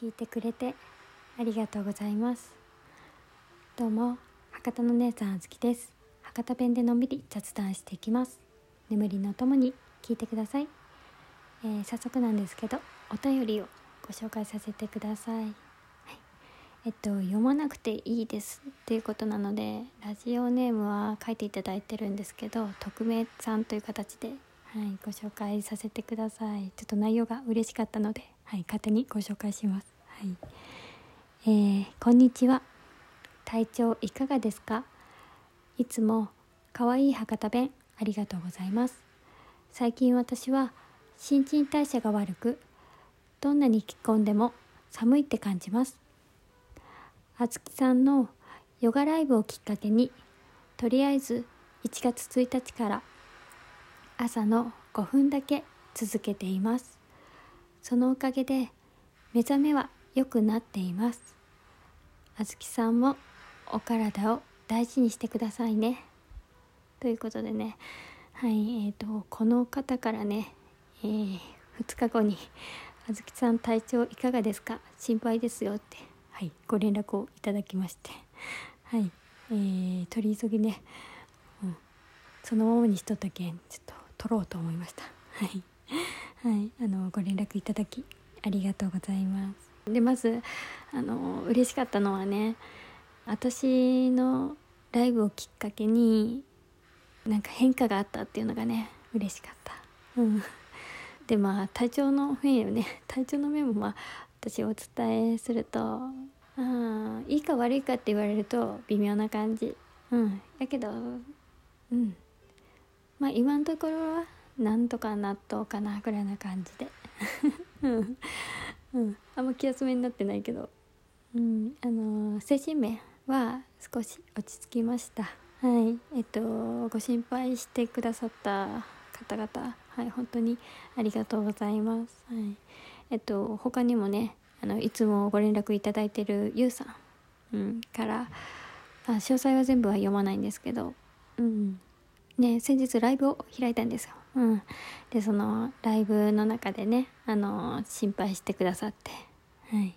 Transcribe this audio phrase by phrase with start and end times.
[0.00, 0.74] 聞いてくれて
[1.38, 2.54] ありがとうございます。
[3.76, 4.16] どうも
[4.50, 5.92] 博多の姉さんあずきです。
[6.22, 8.40] 博多弁でのんびり雑談していきます。
[8.88, 10.68] 眠りのともに聞いてください、
[11.64, 12.78] えー、早速なんですけど
[13.12, 13.68] お便りを
[14.06, 15.52] ご紹介させてください、はい、
[16.86, 24.30] えっと読まなくていいですっていうことなのでラジオネームは書いていただいてるんですけど匿名さんという形で
[24.72, 26.70] はい、ご紹介させてください。
[26.76, 29.86] ちょっと内容が嬉しかったので、はい、勝手にご紹介します。
[30.08, 30.36] はい、
[31.46, 32.62] えー、こんにちは。
[33.44, 34.82] 体調いかがですか？
[35.78, 36.30] いつも
[36.72, 39.04] 可愛い博多弁ありがとうございます。
[39.70, 40.72] 最近私は
[41.16, 42.58] 新陳代謝が悪く、
[43.40, 44.52] どんなに着込んでも
[44.90, 46.00] 寒いって感じます。
[47.38, 48.30] あつきさんの
[48.80, 50.10] ヨガライブをきっかけに、
[50.76, 51.44] とりあえず
[51.84, 53.02] 1月1日から
[54.18, 55.62] 朝の5分だけ
[55.94, 56.98] 続けています
[57.82, 58.70] そのおかげで
[59.32, 61.34] 目覚めは良くなっています。
[62.36, 63.16] あずきさんも
[63.72, 66.04] お体を大事にしてくださいね。
[67.00, 67.76] ということでね。
[68.32, 70.54] はいえーと、この方からね、
[71.02, 71.38] えー、
[71.84, 72.38] 2日後に
[73.08, 74.80] 「あずきさん体調いかがですか？
[74.98, 75.98] 心配ですよ」って、
[76.30, 78.10] はい、ご連絡をいただきまして。
[78.84, 79.10] はい、
[79.50, 80.82] えー、取り急ぎね、
[81.62, 81.76] うん、
[82.42, 85.02] そのままにしとったけんちょっと撮ろうと思いました。
[85.02, 85.62] はい、
[86.42, 88.02] はい、あのご連絡いただき
[88.42, 89.52] ありがとうございま
[89.84, 89.92] す。
[89.92, 90.42] でまず
[90.90, 92.56] あの嬉しかったのはね
[93.26, 94.56] 私の
[94.90, 96.42] ライブをきっかけに
[97.26, 99.74] なんか変化があったっていうのがね嬉しかった。
[100.16, 100.42] うん。
[101.26, 103.94] でまあ体調の面よね体調の面もまあ
[104.40, 106.00] 私お伝えすると
[106.56, 109.76] あいいか悪いかって言われると微妙な感じ。
[110.10, 110.40] うん。
[110.58, 112.16] やけどうん。
[113.18, 114.24] まあ今のところは
[114.60, 116.86] なんとか納豆かなぐらいな感じで。
[117.82, 118.16] うん、
[118.92, 120.68] うん、あんま気休めになってないけど、
[121.34, 125.22] うん、あの精神面は少し落ち着きました。
[125.62, 125.98] はい。
[126.14, 129.76] えっとご心配してくださった方々。
[129.88, 130.10] はい。
[130.10, 130.58] 本当に
[130.94, 132.22] ありがとうございます。
[132.28, 132.54] はい。
[133.08, 138.28] えっと他にもねあのいつもご連絡いただいてるゆうさん、うん、から
[139.06, 140.92] あ詳細は全部は読まないんですけど。
[141.38, 141.80] うん。
[142.36, 144.19] ね先日ライブを開いたんですよ。
[144.36, 144.62] うん、
[145.10, 149.10] でそのライブの中でねあの心配してくださって、
[149.74, 149.94] はい、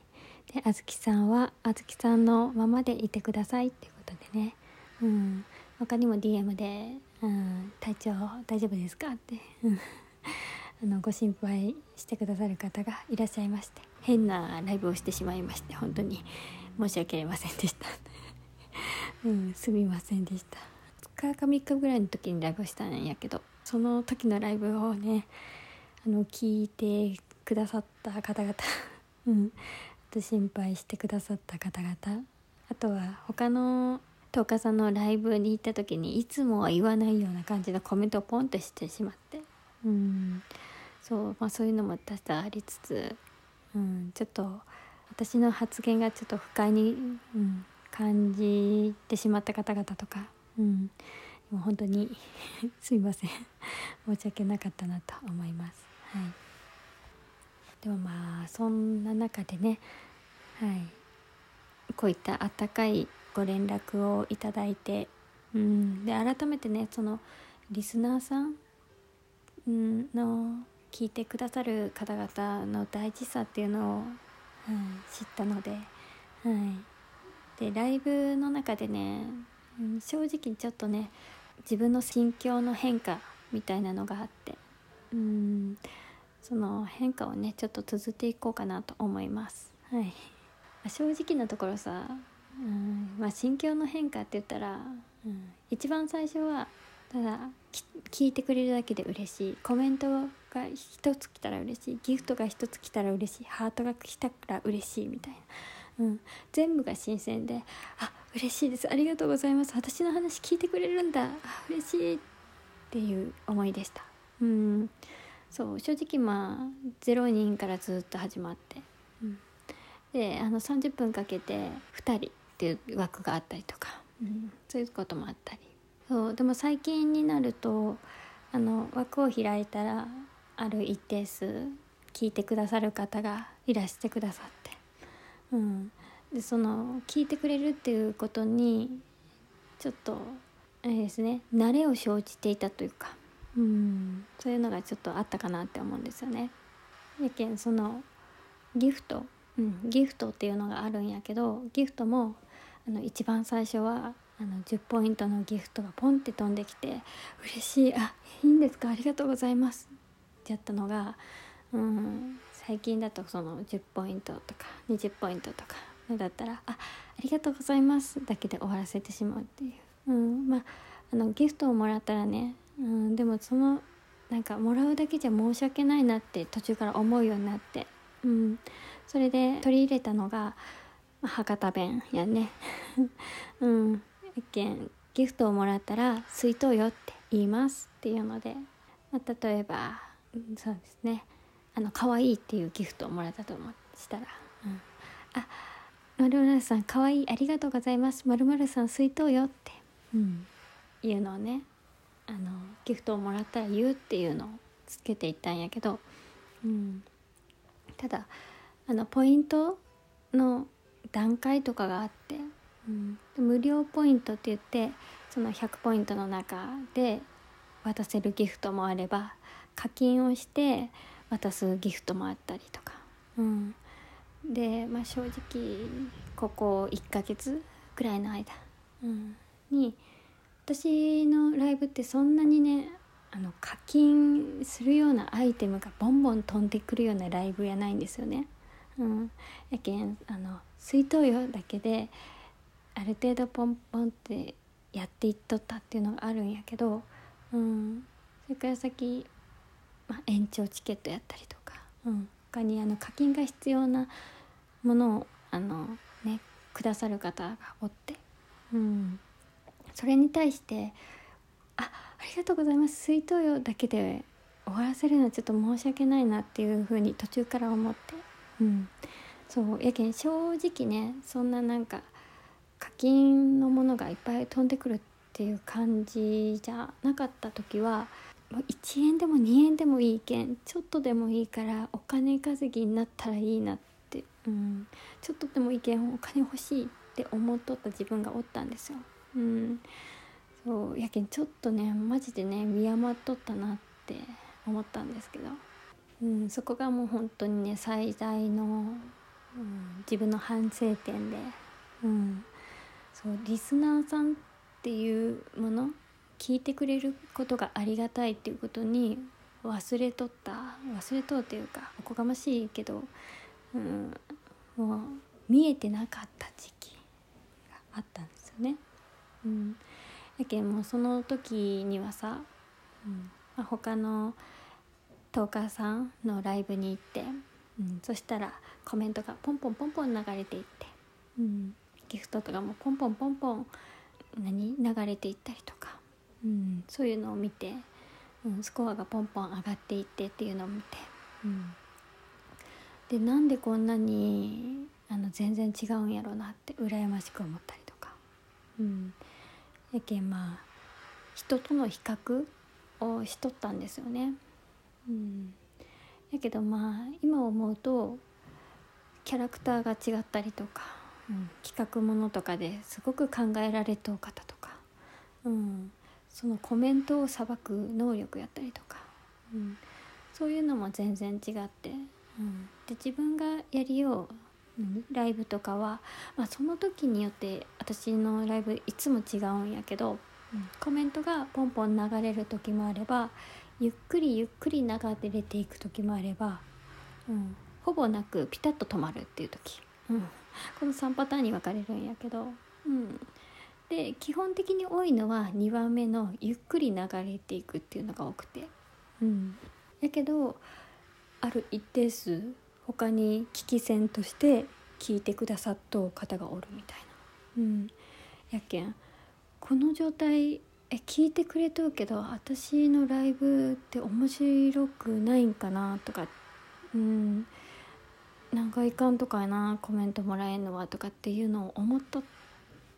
[0.53, 4.55] であずきさんはあずきさんのままでいてくださいっていうことでね、
[5.01, 5.45] うん、
[5.79, 8.11] 他にも DM で「うん、体調
[8.47, 9.79] 大丈夫ですか?」って、うん、
[10.83, 13.81] あのご心配してくださる方がいらっしゃいまして。
[14.03, 16.25] 変なライブをしてしまいまして本当に。
[16.79, 17.87] 申し訳ありませんでした、
[19.25, 20.57] うん、すみませんでした。
[21.21, 21.31] 2。
[21.31, 23.41] 日か3日ぐらいの時にライブしたんやけど。
[23.63, 25.25] その時のライブをね
[26.05, 28.55] あの聞いてくださった方々
[29.27, 29.51] うん
[30.19, 32.23] 心配してくださった方々
[32.69, 33.99] あとは他の
[34.31, 39.41] 10日さんのライブに行った時にいつもは言わないような感じのコメントをポンとしてしまって
[39.85, 40.43] うん
[41.01, 43.15] そうまあそういうのも多々ありつつ、
[43.75, 44.61] うん、ちょっと
[45.09, 50.89] 私の発言がちょっと不快に、うん、感じてしまった方々とかうん
[51.53, 52.09] もう本当に
[52.81, 53.29] すいません。
[54.09, 55.85] 申し訳なかったなと思います。
[56.11, 56.23] はい。
[57.81, 59.79] でもまあそんな中でね
[60.59, 60.89] はい。
[61.95, 65.07] こういったあったかいご連絡をいただいて、
[65.53, 67.19] うん、で改めてねその
[67.69, 68.55] リスナーさん
[70.15, 74.13] の聞いてくださる方々の大事さっていうのを、はい、
[75.13, 75.77] 知ったので、は
[77.59, 79.27] い、でライブの中でね
[79.79, 81.09] うん、正直ちょっとね
[81.63, 83.19] 自分の心境の変化
[83.51, 84.57] みたいなのがあって
[85.13, 85.77] うん
[86.41, 89.71] その変化をねちょっと綴っていこうかなと思います。
[89.89, 90.13] はい、
[90.89, 92.07] 正直なところさ、
[92.59, 94.79] うんまあ、心境の変化って言ったら、
[95.25, 96.67] うん、一番最初は
[97.09, 97.39] ただ
[98.11, 99.57] 聞いてくれるだけで嬉しい。
[99.63, 101.99] コメントが一つ来たら嬉しい。
[102.03, 103.43] ギフトが一つ来たら嬉しい。
[103.45, 105.33] ハートが来たら嬉しいみたい
[105.99, 106.05] な。
[106.05, 106.19] うん、
[106.51, 107.61] 全部が新鮮で
[107.99, 108.91] あ嬉しいです。
[108.91, 109.73] ありがとうございます。
[109.75, 111.27] 私の話聞いてくれるんだ。
[111.69, 112.19] 嬉しいっ
[112.89, 114.03] ていう思いでした。
[114.41, 114.89] うん。
[115.53, 118.81] そう正直まあ0人からずっと始まって、
[119.21, 119.37] うん、
[120.11, 121.69] であの30分かけて
[122.03, 125.59] 2人っていう枠があったりとか、うん、そういうこともあったり。
[126.07, 127.97] そうでも最近になると
[128.51, 130.07] あの枠を開いたら
[130.57, 131.67] ある一定数
[132.13, 134.71] 聞いてくださる方がいらしてくださって。
[135.51, 135.91] うん、
[136.33, 138.89] でその聞いてくれるっていうことに
[139.79, 140.17] ちょっと
[140.83, 143.15] あれですね慣れを生じていたというか、
[143.57, 146.49] うん、そういうのがちょっとあったかなって思うんですよね。
[147.21, 148.03] やけんその
[148.75, 149.23] ギフト
[149.57, 152.35] うん、ギフトっていうのがあるんやけどギフトも
[152.87, 157.01] あの一番最初はあの10ポイントのギフトがポンって飛んできて
[157.43, 158.13] 嬉しいあ
[158.43, 159.87] いいんですかありがとうございます
[160.41, 161.15] ってやったのが、
[161.71, 165.75] うん、最近だとその10ポイントとか20ポイントとか
[166.11, 166.77] だったら「ああ
[167.21, 169.73] りがとうございます」だけで終わらせてしまうってい
[170.07, 170.63] う、うん、まあ
[171.13, 173.81] あのギフトをもらったらね、うん、でもその
[174.29, 177.87] なんかもらうだけじゃ申し訳ないなって途中から思うようになって、
[178.23, 178.59] うん、
[179.07, 180.55] それで取り入れたのが
[181.21, 182.49] 博多弁やね。
[183.61, 184.01] うん。
[184.35, 188.55] 一見ギフトをもらったら「水筒よ」って言いますっていうので、
[189.11, 190.01] まあ、例えば
[190.57, 191.23] そうですね。
[191.75, 194.27] あの可愛いっていうギフトをもらったと思したら
[194.65, 194.81] 「うん、
[195.33, 195.47] あ
[196.17, 198.27] まるまるさん可愛いありがとうございます。
[198.27, 199.71] まるまるさん水筒よ」って、
[200.13, 200.45] うん、
[201.01, 201.61] いうのをね
[202.27, 202.51] あの
[202.85, 204.49] ギフトをもらったら言うっていうのを
[204.85, 205.99] つけていったんやけど、
[206.63, 207.03] うん、
[207.97, 208.25] ただ
[208.87, 209.77] あのポイント
[210.33, 210.67] の
[211.11, 212.37] 段階とかがあって、
[212.87, 214.91] うん、無料ポイントって言って
[215.29, 217.21] その100ポイントの中で
[217.83, 219.33] 渡せるギフトもあれば
[219.75, 220.89] 課金をして
[221.29, 222.93] 渡すギフトもあったりとか、
[223.37, 223.75] うん、
[224.45, 225.31] で、まあ、正直
[226.35, 227.61] ここ1ヶ月
[227.95, 228.51] くらいの間、
[229.03, 229.35] うん、
[229.71, 229.95] に
[230.65, 232.89] 私のライブってそんなにね
[233.31, 238.47] あの課金するようなアイテムがボンボン飛んでくるようなライブやないんですよね。
[238.99, 239.31] うん、
[239.71, 242.09] やけんあの水筒用だけで
[242.93, 244.53] ある程度ポンポンって
[244.91, 247.01] やっていっとったっていうのがあるんやけど、
[247.51, 248.03] うん、
[248.45, 249.25] それから先、
[250.07, 254.07] まあ、延長チケットやったりとか、うん、他にあの課金が必要な
[254.83, 255.87] ものをあの、
[256.23, 256.39] ね、
[256.71, 258.13] くださる方がおって、
[258.71, 259.19] うん、
[259.95, 260.93] それに対して
[261.77, 262.95] 「あありがとうございます。
[262.95, 264.23] 水筒用だけで
[264.65, 268.13] 終わらせるのはちょっと申し訳ないな」っていうふうに途中から思って、
[268.61, 268.87] うん、
[269.49, 272.03] そうやけん正直ねそんななんか
[272.77, 274.99] 課金のものがいっぱい飛んでくるっ
[275.33, 278.07] ていう感じじゃなかった時は
[278.53, 283.77] もう1円でも2円でもいいけんちょっとでもいいからお金稼ぎになったらいいなっ
[284.11, 284.85] て、うん、
[285.21, 288.99] ちょっとでもいいけんお金欲しいって思っとった自分がおったんですよ。
[289.35, 289.79] うん、
[290.63, 294.17] そうやけんちょっとねマジでね見余っとったなって
[294.67, 295.45] 思ったんですけど、
[296.21, 298.67] うん、そこがもう本当にね最大の、う
[299.59, 301.37] ん、自分の反省点で、
[302.03, 302.45] うん、
[303.15, 304.35] そうリスナーさんっ
[304.83, 305.89] ていうもの
[306.43, 309.17] 聞いてくれることがありがたいっていうことに
[309.63, 310.51] 忘れとった。
[310.93, 313.01] 忘れとうっていうかおこがましいけど、
[313.73, 314.13] うん、
[314.75, 314.99] もう
[315.47, 316.97] 見えてなかった時期
[317.69, 318.75] があったんですよね。
[319.45, 319.77] うん、
[320.37, 322.41] やけんもうその時にはさ、
[323.05, 324.33] うんまあ、他の
[325.31, 327.23] トーカーさんのライブに行って、
[327.79, 328.51] うん、そしたら
[328.83, 330.87] コメントがポンポンポンポン流れていって、
[331.39, 331.73] うん、
[332.09, 333.65] ギフトとかもポンポンポンポン
[334.43, 336.02] 何流れていったりとか、
[336.43, 337.73] うん、そういうのを見て、
[338.45, 340.97] うん、スコアがポンポン上がっていってっていうのを見て、
[341.45, 341.73] うん、
[343.09, 348.09] でなんでこんなにあの全然違うんやろうなって羨ましく思ったりとか、
[348.79, 349.13] うん、
[349.93, 350.73] やけんまあ
[351.35, 352.45] 人との比較
[352.99, 354.33] をしとったんですよね。
[355.09, 355.53] うん、
[356.31, 358.17] やけどまあ今思うと
[359.23, 360.83] キャラクターが違ったりとか、
[361.29, 364.71] うん、企画ものとかですごく考えられとう方とか、
[365.45, 365.91] うん、
[366.33, 368.97] そのコメントをさばく能力やったりとか、
[369.53, 369.77] うん、
[370.33, 371.91] そういうのも全然違って、
[372.39, 374.33] うん、で自分がやりよう
[375.11, 376.01] ライブとかは、
[376.35, 380.17] まあ、その時によって私のライブいつも違うんやけど、
[380.53, 383.29] うん、コメントがポンポン流れる時もあれば
[383.79, 384.87] ゆっくりゆっくり流
[385.21, 386.59] れていく時もあれば、
[387.29, 390.21] うん、ほぼなくピタッと止まるっていう時、うん、
[390.79, 392.45] この3パターンに分かれるんやけど、
[392.87, 393.19] うん、
[393.89, 398.67] で基本的に多いのは2番目のゆっくり流れていくっていうのが多くて、
[399.21, 399.57] うん、
[400.01, 400.55] やけど
[401.41, 402.41] ある一定数
[402.87, 404.65] 他に聞き戦として
[404.99, 406.97] 聞いてくださっとう方がおるみたい
[407.57, 407.63] な。
[407.63, 407.87] うん、
[408.51, 408.95] やけん
[409.59, 416.27] この状態え聞いてくれとうけど私のライブって面白くないんかなとか
[416.93, 417.47] うん。
[418.53, 422.23] なんかいかんとかやなコメントもらえんのはとかっていうのを思っとっ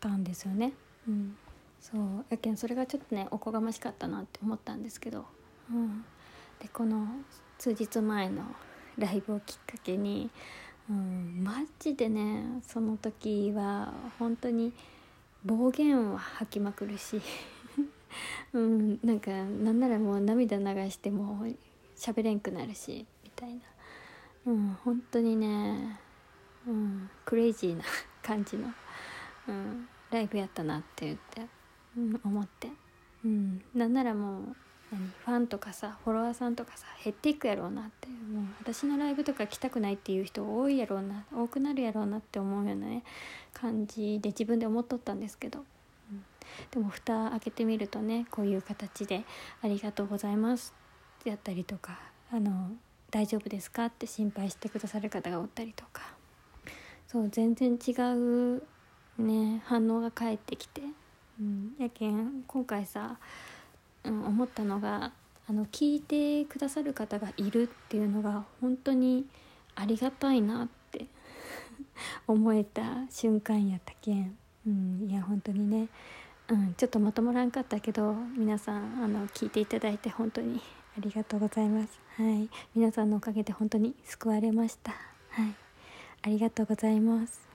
[0.06, 0.72] たんですよね。
[1.08, 1.36] うん、
[1.80, 2.24] そう。
[2.30, 5.24] やけんそれがちょっとねおこがましかったなって思ったんですけど、
[5.70, 6.04] うん、
[6.60, 7.06] でこの
[7.58, 8.44] 数日前の
[8.98, 10.30] ライブをきっかけに、
[10.88, 14.72] うん、マジでねその時は本当に
[15.44, 17.20] 暴言は吐きまくるし、
[18.52, 21.46] うん、なんかなんならもう涙流しても
[21.96, 23.60] 喋れんくなるしみたいな、
[24.46, 25.98] うん、本当にね
[26.66, 27.84] うんクレイジーな
[28.22, 28.72] 感じの、
[29.48, 31.42] うん、ライブやったなって言って、
[31.96, 32.68] うん、思って、
[33.24, 34.56] うん、なんならもう
[34.92, 41.24] 何ファンとかさフォロワーさんとかさ減っていくやろうなってもう私のライブとか来たくないっていう人多いやろうな。
[41.34, 43.02] 多くなるやろうなって思うようなね
[43.52, 45.60] 感じで自分で思っとったんですけど、
[46.10, 46.24] うん、
[46.70, 49.24] でも蓋開けてみるとねこういう形で
[49.62, 50.72] 「ありがとうございます」
[51.20, 51.98] ってやったりとか
[52.30, 52.70] 「あの
[53.10, 56.14] 大丈夫ですか?」って心配してくださる方がおったりとか。
[57.08, 57.92] そう全然違
[58.56, 58.64] う
[59.18, 60.82] ね反応が返ってきて、
[61.40, 63.16] うん、やけん今回さ
[64.06, 65.12] うん、思ったのが
[65.48, 69.26] あの聞いてくださる方がいるっていうのが本当に
[69.74, 71.06] ありがたいなって
[72.26, 75.88] 思えた瞬間やったけん、うん、いや本当にね、
[76.48, 80.60] うん、ちょっとまとまらんかったけど皆さんあの聞いていただいて本当に
[80.96, 82.00] ありがとうございます。
[82.16, 84.92] はい、皆さんのおかげで本当に救われました。
[84.92, 85.54] はい、
[86.22, 87.45] ありがとうございます。